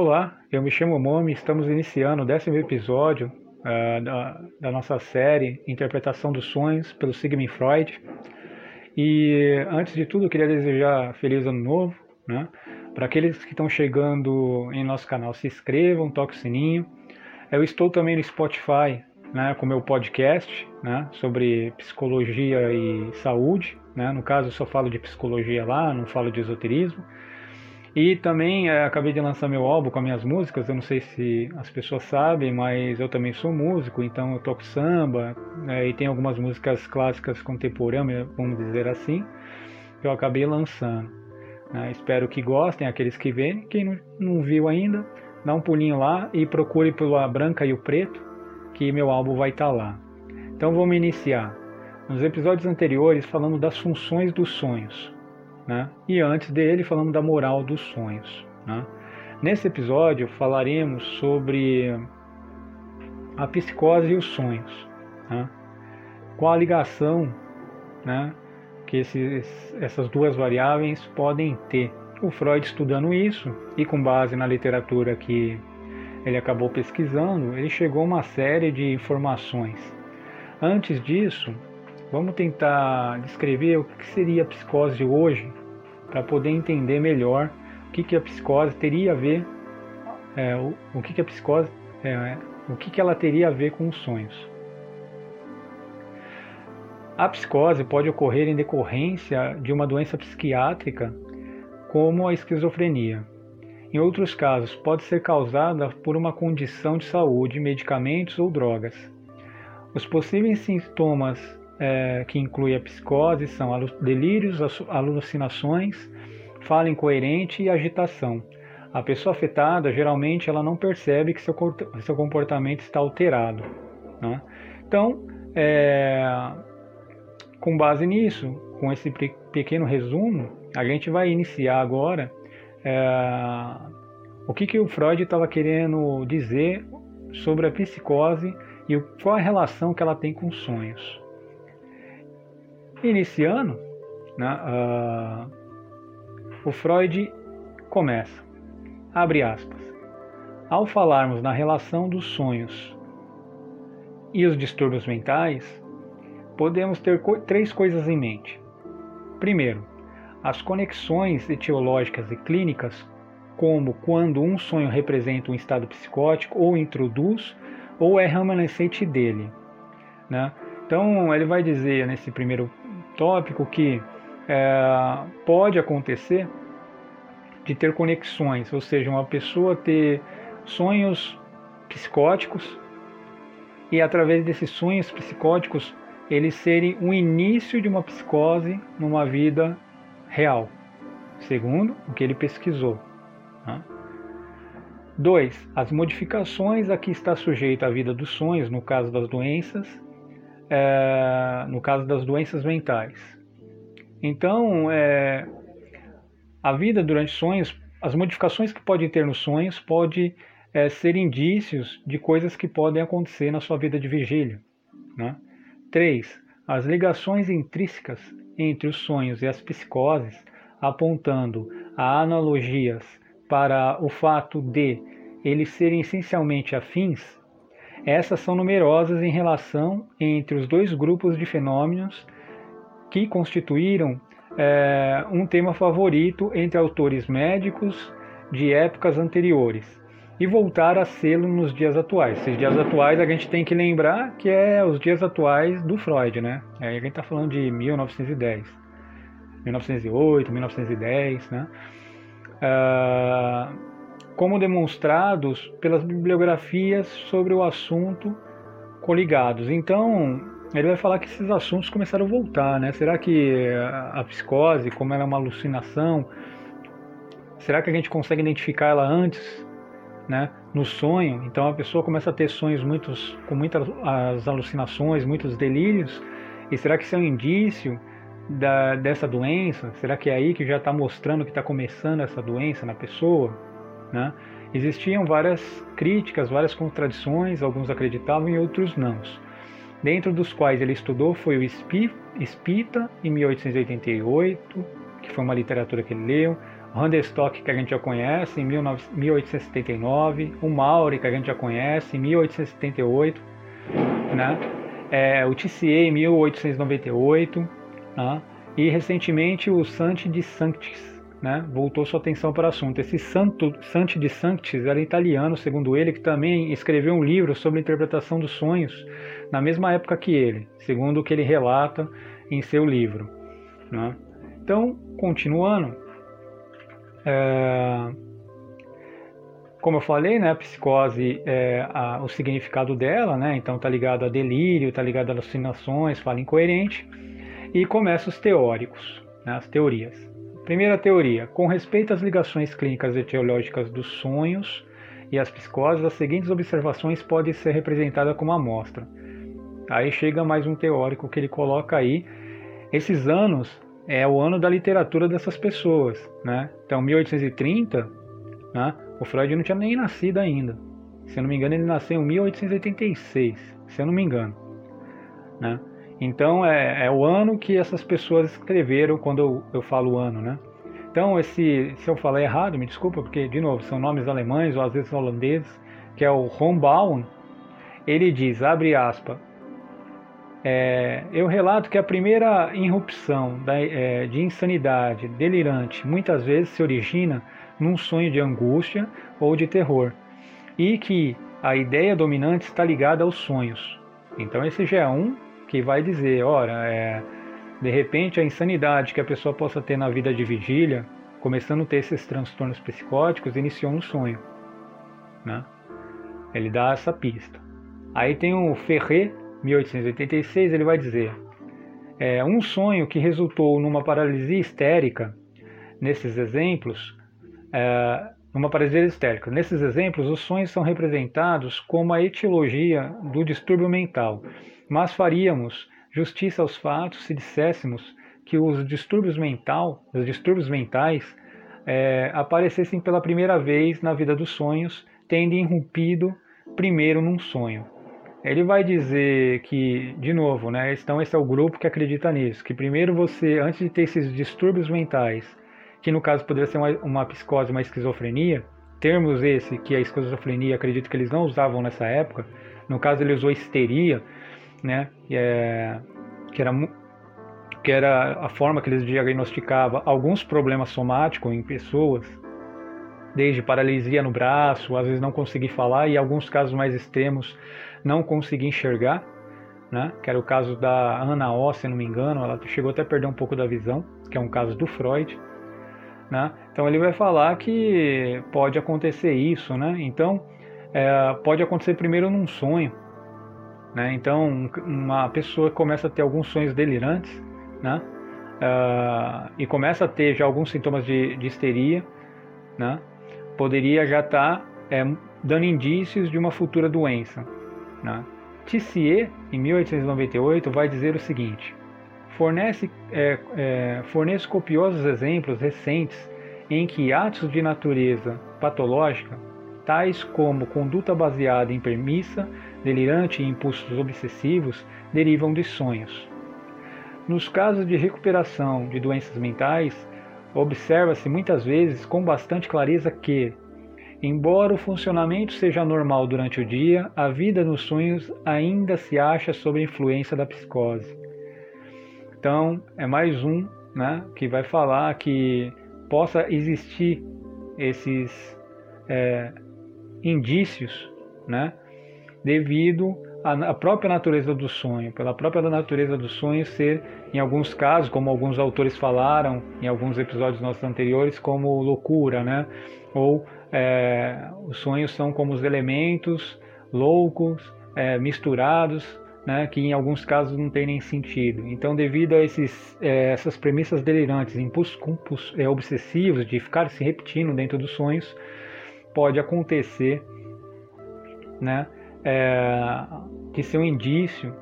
[0.00, 5.60] Olá, eu me chamo Momi, estamos iniciando o décimo episódio uh, da, da, nossa série
[5.66, 8.00] Interpretação dos Sonhos pelo Sigmund Freud.
[8.96, 11.96] E antes de tudo, eu queria desejar feliz ano novo,
[12.28, 12.46] né?
[12.94, 16.86] Para aqueles que estão chegando em nosso canal, se inscrevam, toque o sininho.
[17.50, 19.02] Eu estou também no Spotify,
[19.34, 23.76] né, com meu podcast, né, sobre psicologia e saúde.
[23.96, 24.12] Né?
[24.12, 27.02] No caso, eu só falo de psicologia lá, não falo de esoterismo.
[28.00, 30.68] E também é, acabei de lançar meu álbum com as minhas músicas.
[30.68, 34.64] Eu não sei se as pessoas sabem, mas eu também sou músico, então eu toco
[34.64, 39.24] samba né, e tem algumas músicas clássicas contemporâneas, vamos dizer assim,
[40.00, 41.10] que eu acabei lançando.
[41.72, 41.90] Né.
[41.90, 43.66] Espero que gostem, aqueles que vêm.
[43.66, 45.04] Quem não, não viu ainda,
[45.44, 48.22] dá um pulinho lá e procure pela Branca e o Preto,
[48.74, 49.98] que meu álbum vai estar tá lá.
[50.54, 51.52] Então vamos iniciar.
[52.08, 55.17] Nos episódios anteriores falamos das funções dos sonhos
[55.68, 55.90] né?
[56.08, 58.46] e antes dele falamos da moral dos sonhos.
[58.66, 58.84] Né?
[59.42, 61.94] Nesse episódio falaremos sobre
[63.36, 64.88] a psicose e os sonhos,
[65.30, 65.48] né?
[66.38, 67.32] qual a ligação
[68.04, 68.32] né,
[68.86, 71.92] que esses, essas duas variáveis podem ter.
[72.22, 75.60] O Freud estudando isso e com base na literatura que
[76.24, 79.78] ele acabou pesquisando, ele chegou a uma série de informações.
[80.60, 81.54] Antes disso,
[82.10, 85.52] vamos tentar descrever o que seria a psicose hoje
[86.10, 87.50] para poder entender melhor
[87.88, 89.46] o que, que a psicose teria a ver,
[90.36, 91.70] é, o, o, que, que a psicose,
[92.04, 92.36] é,
[92.68, 94.48] o que, que ela teria a ver com os sonhos.
[97.16, 101.12] A psicose pode ocorrer em decorrência de uma doença psiquiátrica,
[101.90, 103.26] como a esquizofrenia.
[103.92, 108.94] Em outros casos, pode ser causada por uma condição de saúde, medicamentos ou drogas.
[109.94, 116.10] Os possíveis sintomas é, que inclui a psicose são delírios, alucinações,
[116.62, 118.42] fala incoerente e agitação.
[118.92, 121.54] A pessoa afetada geralmente ela não percebe que seu,
[122.00, 123.62] seu comportamento está alterado.
[124.20, 124.40] Né?
[124.86, 126.24] Então, é,
[127.60, 128.50] com base nisso,
[128.80, 129.12] com esse
[129.52, 132.30] pequeno resumo, a gente vai iniciar agora
[132.84, 133.00] é,
[134.46, 136.84] o que, que o Freud estava querendo dizer
[137.44, 138.54] sobre a psicose
[138.88, 141.27] e qual a relação que ela tem com sonhos.
[143.02, 143.78] Iniciando,
[144.36, 145.50] né, uh,
[146.64, 147.32] o Freud
[147.88, 148.42] começa,
[149.14, 149.80] abre aspas,
[150.68, 152.96] ao falarmos na relação dos sonhos
[154.34, 155.82] e os distúrbios mentais,
[156.56, 158.60] podemos ter co três coisas em mente.
[159.38, 159.86] Primeiro,
[160.42, 163.08] as conexões etiológicas e clínicas,
[163.56, 167.56] como quando um sonho representa um estado psicótico ou introduz
[167.98, 169.50] ou é remanescente dele.
[170.28, 170.52] Né?
[170.86, 172.70] Então, ele vai dizer nesse primeiro
[173.18, 174.00] tópico que
[174.48, 176.48] é, pode acontecer
[177.64, 180.22] de ter conexões, ou seja, uma pessoa ter
[180.64, 181.38] sonhos
[181.88, 182.78] psicóticos
[183.90, 185.94] e através desses sonhos psicóticos
[186.30, 189.76] eles serem o início de uma psicose numa vida
[190.28, 190.68] real,
[191.40, 192.98] segundo o que ele pesquisou.
[193.66, 193.82] Né?
[195.16, 200.00] Dois, as modificações a que está sujeita a vida dos sonhos, no caso das doenças,
[200.70, 203.38] é, no caso das doenças mentais.
[204.22, 205.46] Então, é,
[206.62, 210.34] a vida durante sonhos, as modificações que pode ter nos sonhos pode
[210.72, 214.60] é, ser indícios de coisas que podem acontecer na sua vida de vigília.
[215.16, 215.36] Né?
[215.90, 216.40] 3.
[216.66, 218.20] As ligações intrínsecas
[218.58, 220.44] entre os sonhos e as psicoses,
[220.80, 223.04] apontando a analogias
[223.48, 225.00] para o fato de
[225.44, 227.37] eles serem essencialmente afins,
[228.04, 232.26] essas são numerosas em relação entre os dois grupos de fenômenos
[233.10, 234.20] que constituíram
[234.56, 238.12] é, um tema favorito entre autores médicos
[238.50, 239.98] de épocas anteriores
[240.40, 242.38] e voltar a sê-lo nos dias atuais.
[242.40, 246.40] Esses dias atuais a gente tem que lembrar que é os dias atuais do Freud,
[246.40, 246.62] né?
[246.80, 248.64] Aí a gente está falando de 1910,
[249.64, 251.66] 1908, 1910, né?
[252.62, 253.87] Uh,
[254.38, 258.36] como demonstrados pelas bibliografias sobre o assunto
[259.00, 259.68] coligados.
[259.68, 260.40] Então,
[260.72, 262.92] ele vai falar que esses assuntos começaram a voltar, né?
[262.92, 263.68] Será que
[264.12, 266.24] a psicose, como ela é uma alucinação,
[267.58, 269.66] será que a gente consegue identificar ela antes,
[270.28, 270.50] né?
[270.72, 275.56] No sonho, então a pessoa começa a ter sonhos muitos, com muitas as alucinações, muitos
[275.56, 276.22] delírios.
[276.70, 277.98] E será que isso é um indício
[278.48, 279.90] da, dessa doença?
[279.94, 283.67] Será que é aí que já está mostrando que está começando essa doença na pessoa?
[284.12, 284.32] Né?
[284.74, 285.60] Existiam várias
[285.96, 289.18] críticas, várias contradições, alguns acreditavam e outros não.
[290.02, 294.84] Dentro dos quais ele estudou foi o Spita, em 1888,
[295.22, 296.56] que foi uma literatura que ele leu,
[296.94, 302.16] Randestock, que a gente já conhece, em 1879, o Mauri, que a gente já conhece,
[302.16, 303.40] em 1878,
[304.34, 304.58] né?
[305.10, 307.68] É, o TCA em 1898,
[308.16, 308.42] né?
[308.76, 311.64] e recentemente o Santi de Sanctis, né?
[311.72, 313.00] voltou sua atenção para o assunto.
[313.00, 317.78] Esse Santo, Santi de Sanctis era italiano, segundo ele, que também escreveu um livro sobre
[317.78, 319.06] a interpretação dos sonhos
[319.50, 322.08] na mesma época que ele, segundo o que ele relata
[322.50, 323.30] em seu livro.
[323.90, 324.14] Né?
[324.62, 325.96] Então, continuando,
[327.24, 328.10] é,
[329.80, 334.24] como eu falei, né, a psicose, é, a, o significado dela, né, então está ligado
[334.24, 337.08] a delírio, está ligado a alucinações, fala incoerente,
[337.72, 340.28] e começa os teóricos, né, as teorias.
[340.68, 344.86] Primeira teoria, com respeito às ligações clínicas e teológicas dos sonhos
[345.32, 349.08] e as psicoses, as seguintes observações podem ser representadas como amostra.
[349.88, 352.26] Aí chega mais um teórico que ele coloca aí,
[352.92, 356.68] esses anos é o ano da literatura dessas pessoas, né?
[356.84, 358.06] Então, 1830,
[358.74, 358.94] né?
[359.18, 360.78] O Freud não tinha nem nascido ainda.
[361.28, 364.54] Se eu não me engano, ele nasceu em 1886, se eu não me engano,
[365.62, 365.80] né?
[366.20, 370.58] Então, é, é o ano que essas pessoas escreveram quando eu, eu falo ano, né?
[371.10, 374.82] Então, esse, se eu falar errado, me desculpa, porque, de novo, são nomes alemães ou
[374.82, 375.80] às vezes holandeses,
[376.16, 377.24] que é o Rombaum,
[378.06, 379.38] ele diz, abre aspas,
[380.64, 386.82] é, eu relato que a primeira irrupção da, é, de insanidade delirante muitas vezes se
[386.82, 387.42] origina
[387.78, 390.12] num sonho de angústia ou de terror,
[390.76, 394.00] e que a ideia dominante está ligada aos sonhos.
[394.36, 395.36] Então, esse já é um
[395.68, 397.22] que vai dizer: ora, é,
[397.80, 401.06] de repente a insanidade que a pessoa possa ter na vida de vigília,
[401.40, 404.38] começando a ter esses transtornos psicóticos, iniciou no sonho.
[405.44, 405.64] Né?
[406.52, 407.60] Ele dá essa pista.
[408.14, 409.32] Aí tem o Ferret
[409.62, 411.32] 1886, ele vai dizer:
[412.18, 415.36] é, um sonho que resultou numa paralisia histérica,
[416.00, 417.16] nesses exemplos,
[417.72, 419.50] é, numa paralisia histérica.
[419.50, 424.42] Nesses exemplos, os sonhos são representados como a etiologia do distúrbio mental,
[424.88, 431.36] mas faríamos justiça aos fatos se disséssemos que os distúrbios mental, os distúrbios mentais,
[431.86, 436.34] é, aparecessem pela primeira vez na vida dos sonhos, tendo irrompido
[436.74, 437.86] primeiro num sonho.
[438.44, 442.64] Ele vai dizer que, de novo, né, então esse é o grupo que acredita nisso,
[442.64, 445.44] que primeiro você, antes de ter esses distúrbios mentais,
[446.00, 448.64] que no caso poderia ser uma, uma psicose, uma esquizofrenia,
[449.00, 452.46] termos esse que a esquizofrenia acredito que eles não usavam nessa época,
[452.88, 454.22] no caso ele usou histeria,
[454.82, 455.98] né, é,
[456.52, 456.72] que era
[457.82, 462.26] que era a forma que eles diagnosticavam alguns problemas somáticos em pessoas,
[463.34, 467.56] desde paralisia no braço, às vezes não conseguir falar e alguns casos mais extremos
[468.04, 469.24] não conseguir enxergar,
[469.90, 470.12] né?
[470.22, 473.04] que era o caso da Ana O, se não me engano, ela chegou até a
[473.04, 475.38] perder um pouco da visão, que é um caso do Freud.
[476.30, 476.52] Né?
[476.72, 479.96] Então ele vai falar que pode acontecer isso, né?
[479.98, 480.42] Então
[480.92, 482.92] é, pode acontecer primeiro num sonho,
[483.98, 484.14] né?
[484.14, 487.42] Então uma pessoa começa a ter alguns sonhos delirantes,
[487.82, 488.00] né?
[488.60, 492.04] Uh, e começa a ter já alguns sintomas de, de histeria,
[492.78, 493.00] né?
[493.56, 495.04] Poderia já estar tá, é,
[495.42, 497.44] dando indícios de uma futura doença,
[498.04, 498.24] né?
[498.66, 501.74] Tissier, em 1898, vai dizer o seguinte:
[502.36, 506.30] fornece, é, é, fornece copiosos exemplos recentes
[506.70, 509.36] em que atos de natureza patológica,
[509.84, 512.48] tais como conduta baseada em permissa,
[512.84, 516.28] delirante e impulsos obsessivos, derivam de sonhos.
[517.28, 520.08] Nos casos de recuperação de doenças mentais,
[520.54, 523.52] observa-se muitas vezes com bastante clareza que,
[524.20, 529.52] Embora o funcionamento seja normal durante o dia, a vida nos sonhos ainda se acha
[529.52, 531.16] sob a influência da psicose.
[532.36, 535.72] Então, é mais um né, que vai falar que
[536.10, 537.22] possa existir
[537.78, 538.58] esses
[539.08, 539.52] é,
[540.20, 541.12] indícios
[541.46, 541.72] né,
[542.44, 547.02] devido à própria natureza do sonho, pela própria natureza do sonho ser,
[547.32, 552.66] em alguns casos, como alguns autores falaram em alguns episódios nossos anteriores, como loucura, né?
[553.14, 556.58] ou é, os sonhos são como os elementos
[556.92, 561.66] loucos, é, misturados, né, que em alguns casos não tem nem sentido.
[561.66, 567.54] Então, devido a esses, é, essas premissas delirantes, impulsos é, obsessivos de ficar se repetindo
[567.54, 568.36] dentro dos sonhos,
[569.14, 570.22] pode acontecer
[571.60, 571.86] né,
[572.24, 573.04] é,
[573.62, 574.54] ser um indício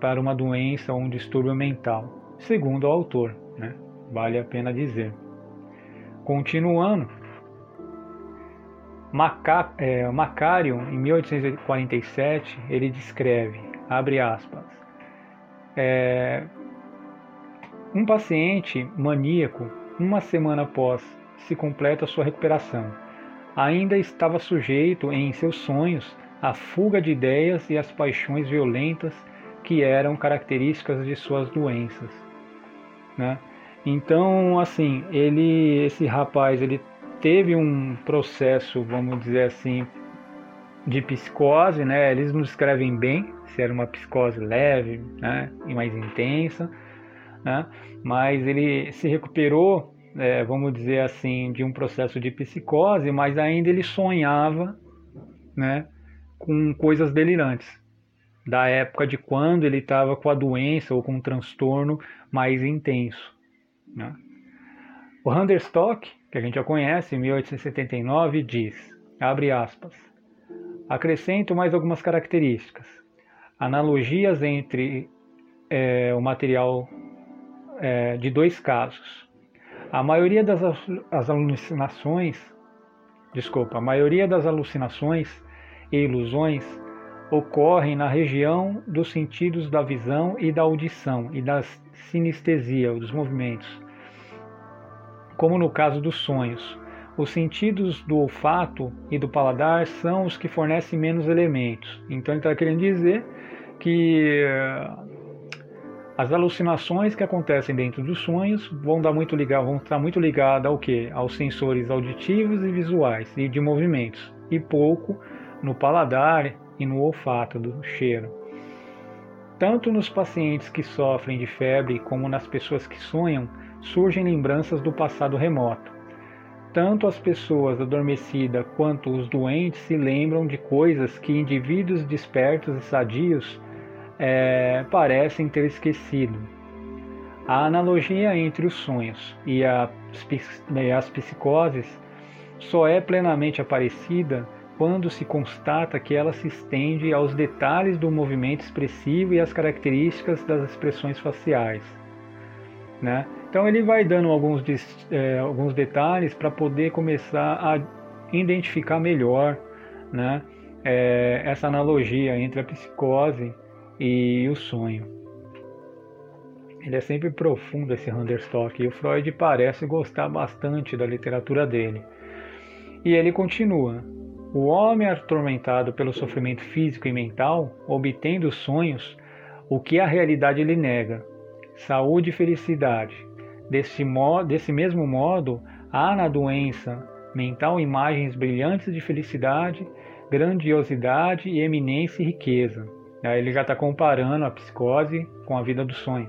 [0.00, 3.74] para uma doença ou um distúrbio mental, segundo o autor, né,
[4.10, 5.12] vale a pena dizer.
[6.24, 7.08] Continuando,
[9.12, 10.08] Maca, é,
[10.90, 14.64] em 1847, ele descreve, abre aspas,
[15.76, 16.44] é,
[17.94, 21.02] um paciente maníaco, uma semana após
[21.36, 22.86] se completa sua recuperação.
[23.54, 29.14] Ainda estava sujeito em seus sonhos à fuga de ideias e às paixões violentas
[29.62, 32.10] que eram características de suas doenças,
[33.16, 33.38] né?
[33.86, 36.80] Então, assim, ele, esse rapaz, ele
[37.20, 39.86] teve um processo, vamos dizer assim,
[40.86, 42.10] de psicose, né?
[42.10, 46.70] Eles não descrevem bem se era uma psicose leve, né, e mais intensa,
[47.44, 47.66] né?
[48.02, 53.68] Mas ele se recuperou, é, vamos dizer assim, de um processo de psicose, mas ainda
[53.68, 54.76] ele sonhava,
[55.56, 55.86] né,
[56.42, 57.80] com coisas delirantes
[58.46, 63.32] da época de quando ele estava com a doença ou com um transtorno mais intenso.
[63.94, 64.12] Né?
[65.24, 68.74] O Hunderstock, que a gente já conhece, em 1879, diz,
[69.20, 69.94] abre aspas,
[70.88, 72.86] acrescento mais algumas características,
[73.58, 75.08] analogias entre
[75.70, 76.88] é, o material
[77.78, 79.28] é, de dois casos.
[79.92, 80.60] A maioria das
[81.12, 82.52] as alucinações,
[83.32, 85.28] desculpa, a maioria das alucinações
[85.92, 86.64] e ilusões
[87.30, 93.82] ocorrem na região dos sentidos da visão e da audição e da sinestesia, dos movimentos
[95.42, 96.78] como no caso dos sonhos.
[97.16, 102.00] Os sentidos do olfato e do paladar são os que fornecem menos elementos.
[102.08, 103.24] Então ele está querendo dizer
[103.80, 104.90] que eh,
[106.16, 110.66] as alucinações que acontecem dentro dos sonhos vão, dar muito ligar, vão estar muito ligadas
[110.66, 111.10] ao que?
[111.10, 115.18] Aos sensores auditivos e visuais e de movimentos, e pouco
[115.62, 118.30] no paladar e no olfato do cheiro.
[119.58, 123.48] Tanto nos pacientes que sofrem de febre como nas pessoas que sonham,
[123.80, 125.92] surgem lembranças do passado remoto.
[126.72, 132.80] Tanto as pessoas adormecidas quanto os doentes se lembram de coisas que indivíduos despertos e
[132.82, 133.60] sadios
[134.18, 136.38] é, parecem ter esquecido.
[137.46, 142.00] A analogia entre os sonhos e, e as psicoses
[142.58, 144.48] só é plenamente aparecida
[144.82, 150.42] quando se constata que ela se estende aos detalhes do movimento expressivo e às características
[150.42, 151.84] das expressões faciais.
[153.00, 153.24] Né?
[153.48, 154.64] Então ele vai dando alguns,
[155.08, 157.80] é, alguns detalhes para poder começar a
[158.36, 159.56] identificar melhor
[160.12, 160.42] né,
[160.84, 163.54] é, essa analogia entre a psicose
[164.00, 165.06] e o sonho.
[166.80, 172.02] Ele é sempre profundo esse Hunderstock e o Freud parece gostar bastante da literatura dele.
[173.04, 174.02] E ele continua:
[174.54, 179.16] o homem atormentado pelo sofrimento físico e mental obtém dos sonhos
[179.68, 181.24] o que a realidade lhe nega:
[181.74, 183.14] saúde e felicidade,
[183.72, 185.58] Desse, modo, desse mesmo modo,
[185.90, 189.86] há na doença mental imagens brilhantes de felicidade,
[190.30, 192.86] grandiosidade e eminência e riqueza.
[193.24, 196.28] Aí ele já está comparando a psicose com a vida do sonho.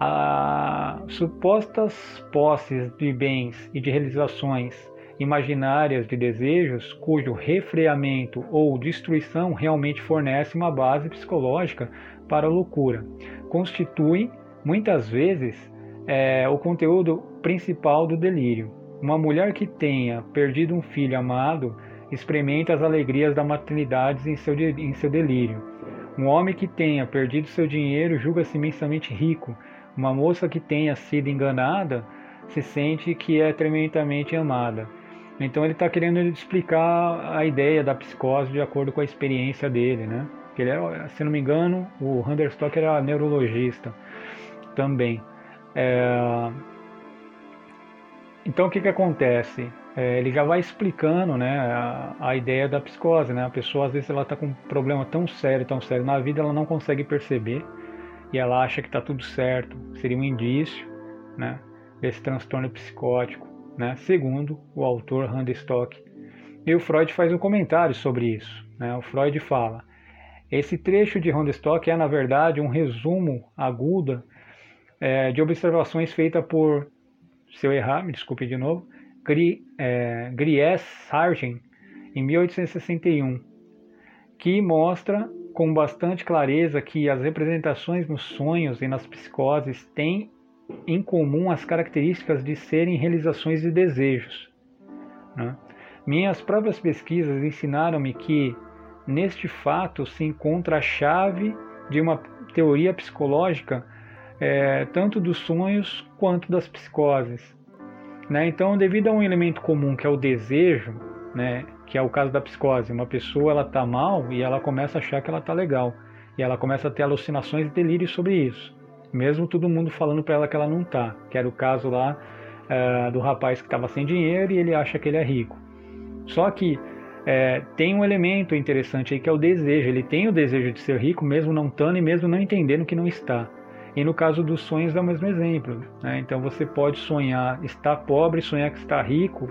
[0.00, 1.94] As supostas
[2.32, 4.91] posses de bens e de realizações
[5.22, 11.90] imaginárias de desejos, cujo refreamento ou destruição realmente fornece uma base psicológica
[12.28, 13.04] para a loucura,
[13.48, 14.30] constituem,
[14.64, 15.70] muitas vezes,
[16.06, 18.72] é, o conteúdo principal do delírio.
[19.00, 21.76] Uma mulher que tenha perdido um filho amado
[22.10, 25.62] experimenta as alegrias da maternidade em seu, em seu delírio.
[26.18, 29.56] Um homem que tenha perdido seu dinheiro julga-se imensamente rico.
[29.96, 32.04] Uma moça que tenha sido enganada
[32.48, 34.86] se sente que é tremendamente amada.
[35.44, 40.06] Então ele está querendo explicar a ideia da psicose de acordo com a experiência dele,
[40.06, 40.26] né?
[40.58, 43.94] Ele era, se não me engano, o Hunderstock era neurologista
[44.74, 45.22] também.
[45.74, 46.50] É...
[48.44, 49.70] Então o que, que acontece?
[49.96, 53.32] É, ele já vai explicando né, a, a, ideia da psicose.
[53.32, 53.44] Né?
[53.44, 56.40] A pessoa às vezes ela está com um problema tão sério, tão sério na vida,
[56.40, 57.64] ela não consegue perceber
[58.32, 59.76] e ela acha que está tudo certo.
[59.96, 60.86] Seria um indício
[61.36, 61.58] né,
[62.00, 66.02] desse transtorno psicótico, né, segundo o autor Stock.
[66.66, 68.66] E o Freud faz um comentário sobre isso.
[68.78, 68.94] Né?
[68.96, 69.84] O Freud fala:
[70.50, 74.22] esse trecho de Stock é na verdade um resumo agudo
[75.00, 76.88] é, de observações feitas por,
[77.54, 78.86] se eu errar, me desculpe de novo,
[79.24, 81.60] Gri, é, Gries Sargent,
[82.14, 83.40] em 1861,
[84.38, 90.30] que mostra com bastante clareza que as representações nos sonhos e nas psicoses têm
[90.86, 94.50] em comum as características de serem realizações de desejos.
[95.36, 95.56] Né?
[96.06, 98.56] Minhas próprias pesquisas ensinaram-me que
[99.06, 101.56] neste fato se encontra a chave
[101.90, 102.18] de uma
[102.54, 103.84] teoria psicológica
[104.40, 107.56] é, tanto dos sonhos quanto das psicoses.
[108.28, 108.48] Né?
[108.48, 110.94] Então, devido a um elemento comum que é o desejo,
[111.34, 114.98] né, que é o caso da psicose, uma pessoa ela está mal e ela começa
[114.98, 115.94] a achar que ela está legal
[116.36, 118.74] e ela começa a ter alucinações e delírios sobre isso,
[119.12, 122.16] mesmo todo mundo falando para ela que ela não está, que era o caso lá
[122.64, 125.56] uh, do rapaz que estava sem dinheiro e ele acha que ele é rico.
[126.26, 126.78] Só que
[127.24, 129.88] é, tem um elemento interessante aí que é o desejo.
[129.88, 132.94] Ele tem o desejo de ser rico, mesmo não estando e mesmo não entendendo que
[132.94, 133.48] não está.
[133.94, 135.84] E no caso dos sonhos é o mesmo exemplo.
[136.02, 136.18] Né?
[136.18, 139.48] Então você pode sonhar estar pobre sonhar que está rico.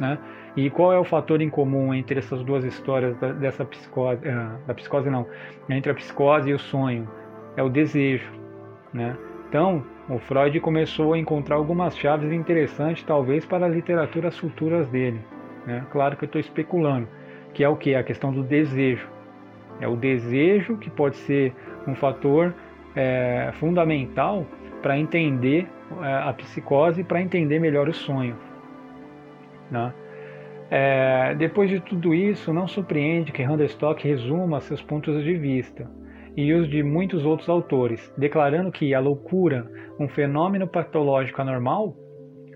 [0.00, 0.18] Né?
[0.56, 4.66] E qual é o fator em comum entre essas duas histórias da, dessa psicose, uh,
[4.66, 5.26] da psicose não,
[5.68, 7.08] entre a psicose e o sonho?
[7.56, 8.30] É o desejo.
[8.96, 9.14] Né?
[9.48, 15.20] Então, o Freud começou a encontrar algumas chaves interessantes, talvez para a literaturas futuras dele.
[15.66, 15.84] Né?
[15.90, 17.06] Claro que eu estou especulando,
[17.52, 17.94] que é o que?
[17.94, 19.06] A questão do desejo.
[19.80, 21.54] É o desejo que pode ser
[21.86, 22.54] um fator
[22.96, 24.46] é, fundamental
[24.80, 25.68] para entender
[26.02, 28.36] é, a psicose e para entender melhor o sonho.
[29.70, 29.92] Né?
[30.70, 35.86] É, depois de tudo isso, não surpreende que Stock resuma seus pontos de vista
[36.36, 39.66] e os de muitos outros autores, declarando que a loucura,
[39.98, 41.96] um fenômeno patológico anormal,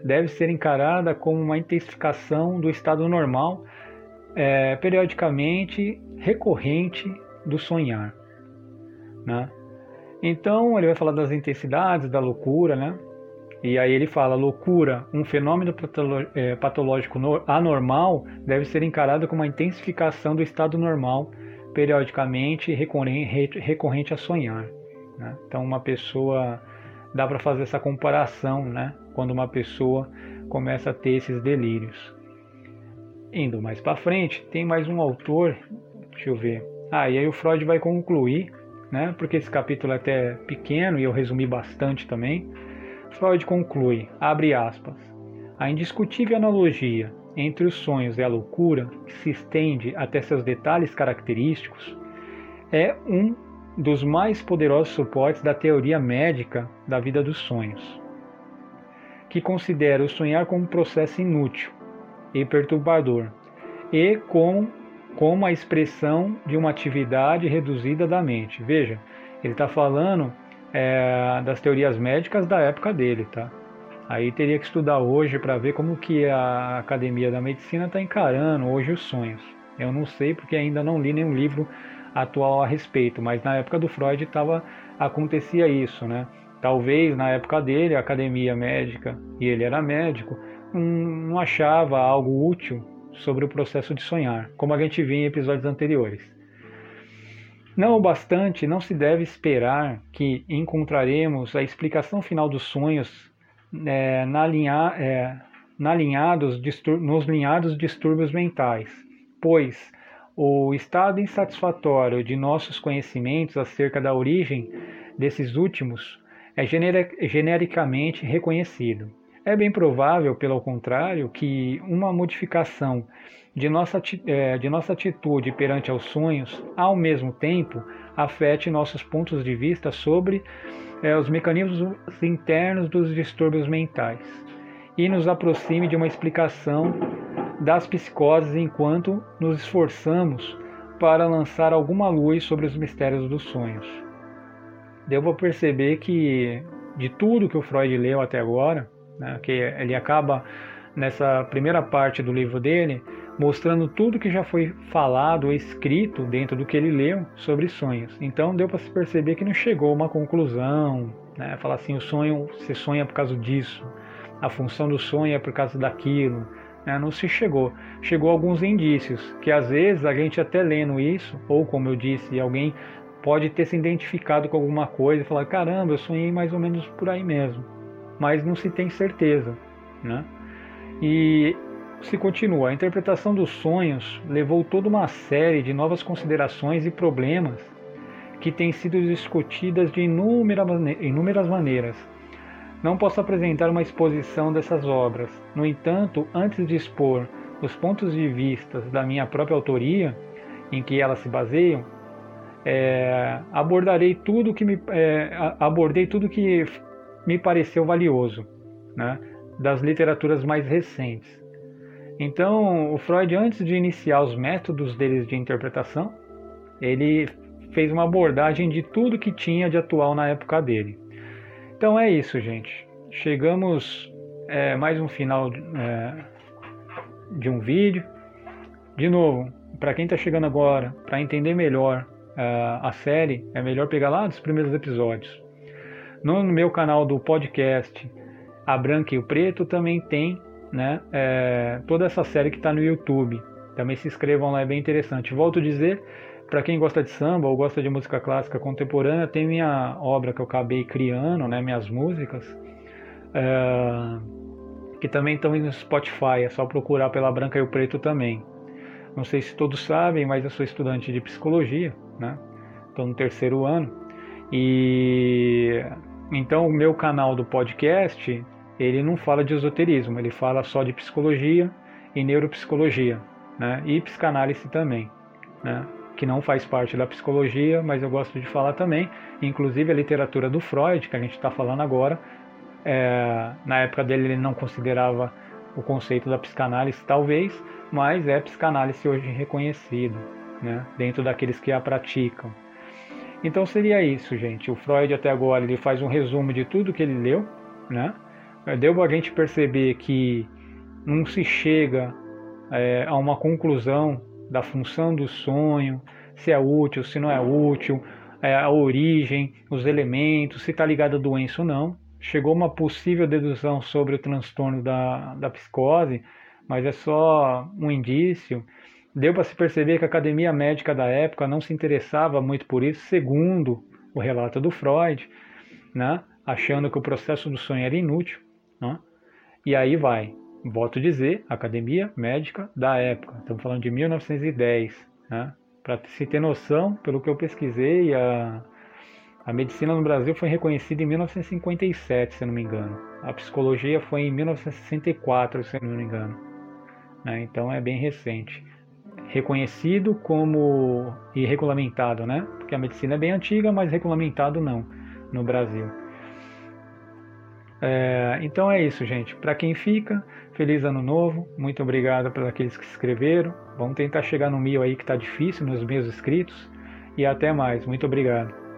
[0.05, 3.65] deve ser encarada como uma intensificação do estado normal,
[4.37, 7.11] é, periodicamente recorrente
[7.47, 8.15] do sonhar.
[9.25, 9.51] Né?
[10.23, 12.99] Então ele vai falar das intensidades da loucura, né?
[13.63, 15.75] E aí ele fala: loucura, um fenômeno
[16.35, 21.31] é, patológico anormal, deve ser encarado como uma intensificação do estado normal,
[21.75, 24.67] periodicamente recorrente a sonhar.
[25.19, 25.37] Né?
[25.47, 26.61] Então uma pessoa
[27.15, 28.95] dá para fazer essa comparação, né?
[29.15, 30.09] Quando uma pessoa
[30.49, 32.15] começa a ter esses delírios.
[33.33, 35.57] Indo mais para frente, tem mais um autor,
[36.11, 36.65] deixa eu ver.
[36.91, 38.53] Ah, e aí o Freud vai concluir,
[38.91, 39.15] né?
[39.19, 42.51] Porque esse capítulo é até pequeno e eu resumi bastante também.
[43.11, 44.97] Freud conclui, abre aspas,
[45.59, 50.95] a indiscutível analogia entre os sonhos e a loucura, que se estende até seus detalhes
[50.95, 51.97] característicos,
[52.73, 53.35] é um
[53.77, 58.01] dos mais poderosos suportes da teoria médica da vida dos sonhos,
[59.29, 61.71] que considera o sonhar como um processo inútil
[62.35, 63.29] e perturbador
[63.93, 64.69] e com,
[65.17, 68.63] como a expressão de uma atividade reduzida da mente.
[68.63, 68.99] Veja,
[69.43, 70.33] ele está falando
[70.73, 73.51] é, das teorias médicas da época dele, tá?
[74.11, 78.67] Aí teria que estudar hoje para ver como que a academia da medicina está encarando
[78.67, 79.41] hoje os sonhos.
[79.79, 81.69] Eu não sei porque ainda não li nenhum livro
[82.13, 84.65] atual a respeito, mas na época do Freud tava,
[84.99, 86.27] acontecia isso, né?
[86.61, 90.37] Talvez na época dele, a academia médica, e ele era médico,
[90.75, 95.65] não achava algo útil sobre o processo de sonhar, como a gente viu em episódios
[95.65, 96.21] anteriores.
[97.77, 103.30] Não o bastante, não se deve esperar que encontraremos a explicação final dos sonhos
[103.87, 105.37] é, na linha, é,
[105.79, 106.61] na linhados,
[107.01, 108.91] nos linhados distúrbios mentais,
[109.41, 109.93] pois
[110.37, 114.71] o estado insatisfatório de nossos conhecimentos acerca da origem
[115.19, 116.21] desses últimos
[116.57, 119.11] é genericamente reconhecido.
[119.45, 123.07] É bem provável, pelo contrário, que uma modificação
[123.55, 127.83] de nossa, é, de nossa atitude perante aos sonhos, ao mesmo tempo,
[128.17, 130.43] afete nossos pontos de vista sobre
[131.03, 134.21] é, os mecanismos internos dos distúrbios mentais
[134.97, 136.95] e nos aproxime de uma explicação
[137.61, 140.59] das psicoses enquanto nos esforçamos
[140.99, 143.87] para lançar alguma luz sobre os mistérios dos sonhos.
[145.07, 146.63] Devo perceber que
[146.97, 150.45] de tudo que o Freud leu até agora, né, que ele acaba
[150.95, 153.03] nessa primeira parte do livro dele
[153.41, 158.15] mostrando tudo que já foi falado ou escrito dentro do que ele leu sobre sonhos.
[158.21, 161.57] Então deu para se perceber que não chegou a uma conclusão, né?
[161.57, 163.83] falar assim, o sonho, você sonha por causa disso,
[164.43, 166.47] a função do sonho é por causa daquilo,
[166.85, 166.99] né?
[166.99, 167.73] não se chegou.
[168.03, 172.39] Chegou alguns indícios, que às vezes a gente até lendo isso, ou como eu disse,
[172.39, 172.75] alguém
[173.23, 176.87] pode ter se identificado com alguma coisa e falar, caramba, eu sonhei mais ou menos
[176.99, 177.65] por aí mesmo,
[178.19, 179.57] mas não se tem certeza,
[180.05, 180.27] né?
[181.01, 181.57] E
[182.03, 187.61] se continua, a interpretação dos sonhos levou toda uma série de novas considerações e problemas
[188.41, 191.97] que têm sido discutidas de inúmeras maneiras,
[192.83, 195.31] não posso apresentar uma exposição dessas obras.
[195.55, 197.29] No entanto, antes de expor
[197.61, 200.17] os pontos de vista da minha própria autoria,
[200.73, 201.85] em que elas se baseiam,
[202.65, 206.65] é, abordarei tudo que me é, abordei tudo que
[207.27, 208.47] me pareceu valioso,
[208.97, 209.19] né,
[209.59, 211.40] das literaturas mais recentes.
[212.23, 216.13] Então, o Freud, antes de iniciar os métodos deles de interpretação,
[216.79, 217.27] ele
[217.73, 220.99] fez uma abordagem de tudo que tinha de atual na época dele.
[221.75, 222.87] Então é isso, gente.
[223.11, 224.13] Chegamos
[224.49, 226.15] é, mais um final é,
[227.39, 228.05] de um vídeo.
[228.99, 232.07] De novo, para quem está chegando agora, para entender melhor
[232.37, 235.43] é, a série, é melhor pegar lá dos primeiros episódios.
[236.23, 238.11] No meu canal do podcast
[238.67, 240.39] A Branca e o Preto também tem
[240.73, 243.43] né, é, toda essa série que está no YouTube.
[243.77, 245.35] Também se inscrevam lá, é bem interessante.
[245.35, 246.03] Volto a dizer,
[246.49, 250.41] para quem gosta de samba ou gosta de música clássica contemporânea, tem minha obra que
[250.41, 252.45] eu acabei criando, né, minhas músicas,
[253.33, 254.19] é,
[255.01, 258.43] que também estão no Spotify, é só procurar pela Branca e o Preto também.
[259.17, 262.39] Não sei se todos sabem, mas eu sou estudante de psicologia, né?
[262.89, 263.91] Estou no terceiro ano.
[264.53, 265.85] E
[266.33, 268.45] então o meu canal do podcast,
[268.83, 271.71] ele não fala de esoterismo, ele fala só de psicologia
[272.15, 273.21] e neuropsicologia,
[273.59, 273.83] né?
[273.85, 275.11] E psicanálise também,
[275.63, 275.85] né?
[276.17, 279.09] Que não faz parte da psicologia, mas eu gosto de falar também.
[279.43, 282.19] Inclusive a literatura do Freud, que a gente está falando agora,
[282.85, 285.31] é, na época dele ele não considerava
[285.77, 287.63] o conceito da psicanálise, talvez,
[287.93, 290.19] mas é psicanálise hoje reconhecido,
[290.63, 290.87] né?
[290.97, 292.51] Dentro daqueles que a praticam.
[293.45, 294.71] Então seria isso, gente.
[294.71, 297.47] O Freud até agora ele faz um resumo de tudo que ele leu,
[297.91, 298.15] né?
[298.79, 300.47] Deu para a gente perceber que
[301.05, 302.15] não se chega
[302.71, 304.21] é, a uma conclusão
[304.51, 306.01] da função do sonho,
[306.37, 308.03] se é útil, se não é útil,
[308.43, 311.97] é, a origem, os elementos, se está ligado à doença ou não.
[312.19, 316.23] Chegou uma possível dedução sobre o transtorno da, da psicose,
[316.69, 318.65] mas é só um indício
[319.15, 322.85] Deu para se perceber que a academia médica da época não se interessava muito por
[322.85, 323.83] isso, segundo
[324.15, 325.29] o relato do Freud,
[325.93, 326.23] né?
[326.47, 328.39] achando que o processo do sonho era inútil.
[328.81, 328.99] Né?
[329.65, 335.07] E aí vai, volto dizer, academia médica da época, estamos falando de 1910.
[335.29, 335.53] Né?
[335.83, 338.63] Para se ter noção, pelo que eu pesquisei, a,
[339.45, 342.99] a medicina no Brasil foi reconhecida em 1957, se não me engano.
[343.23, 346.39] A psicologia foi em 1964, se não me engano.
[347.25, 347.43] Né?
[347.43, 348.65] Então é bem recente
[349.31, 352.47] reconhecido como e regulamentado, né?
[352.59, 354.85] Porque a medicina é bem antiga, mas regulamentado não
[355.33, 355.89] no Brasil.
[357.83, 359.35] É, então é isso, gente.
[359.37, 360.23] Para quem fica,
[360.55, 361.49] feliz ano novo.
[361.57, 363.55] Muito obrigado para aqueles que se inscreveram.
[363.79, 366.71] Vamos tentar chegar no mil aí que está difícil nos meus inscritos.
[367.17, 367.87] E até mais.
[367.87, 368.70] Muito obrigado.